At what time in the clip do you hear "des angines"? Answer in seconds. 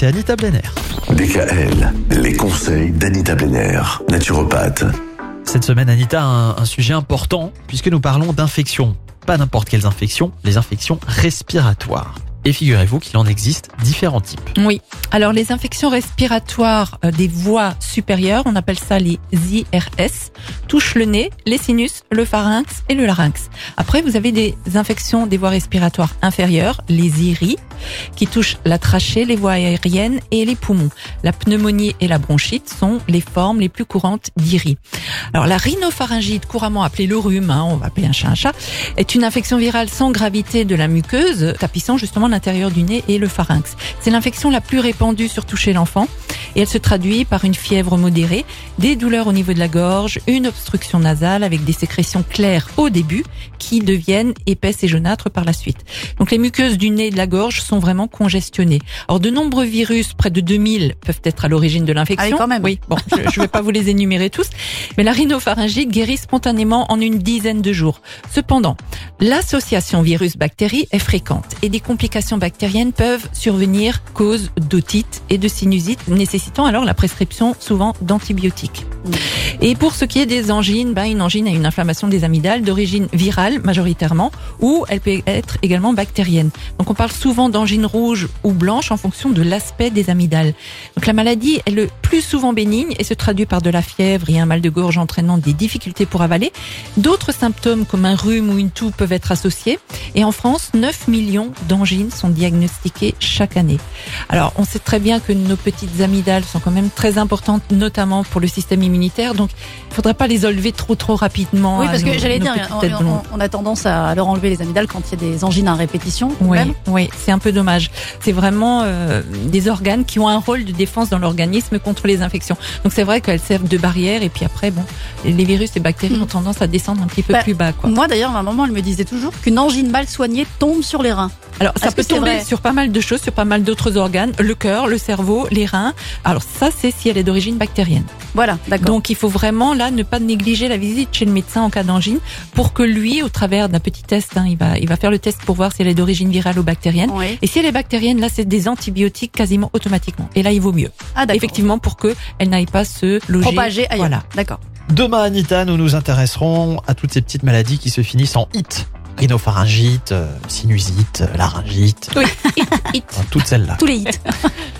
80.26-80.94, 115.32-115.68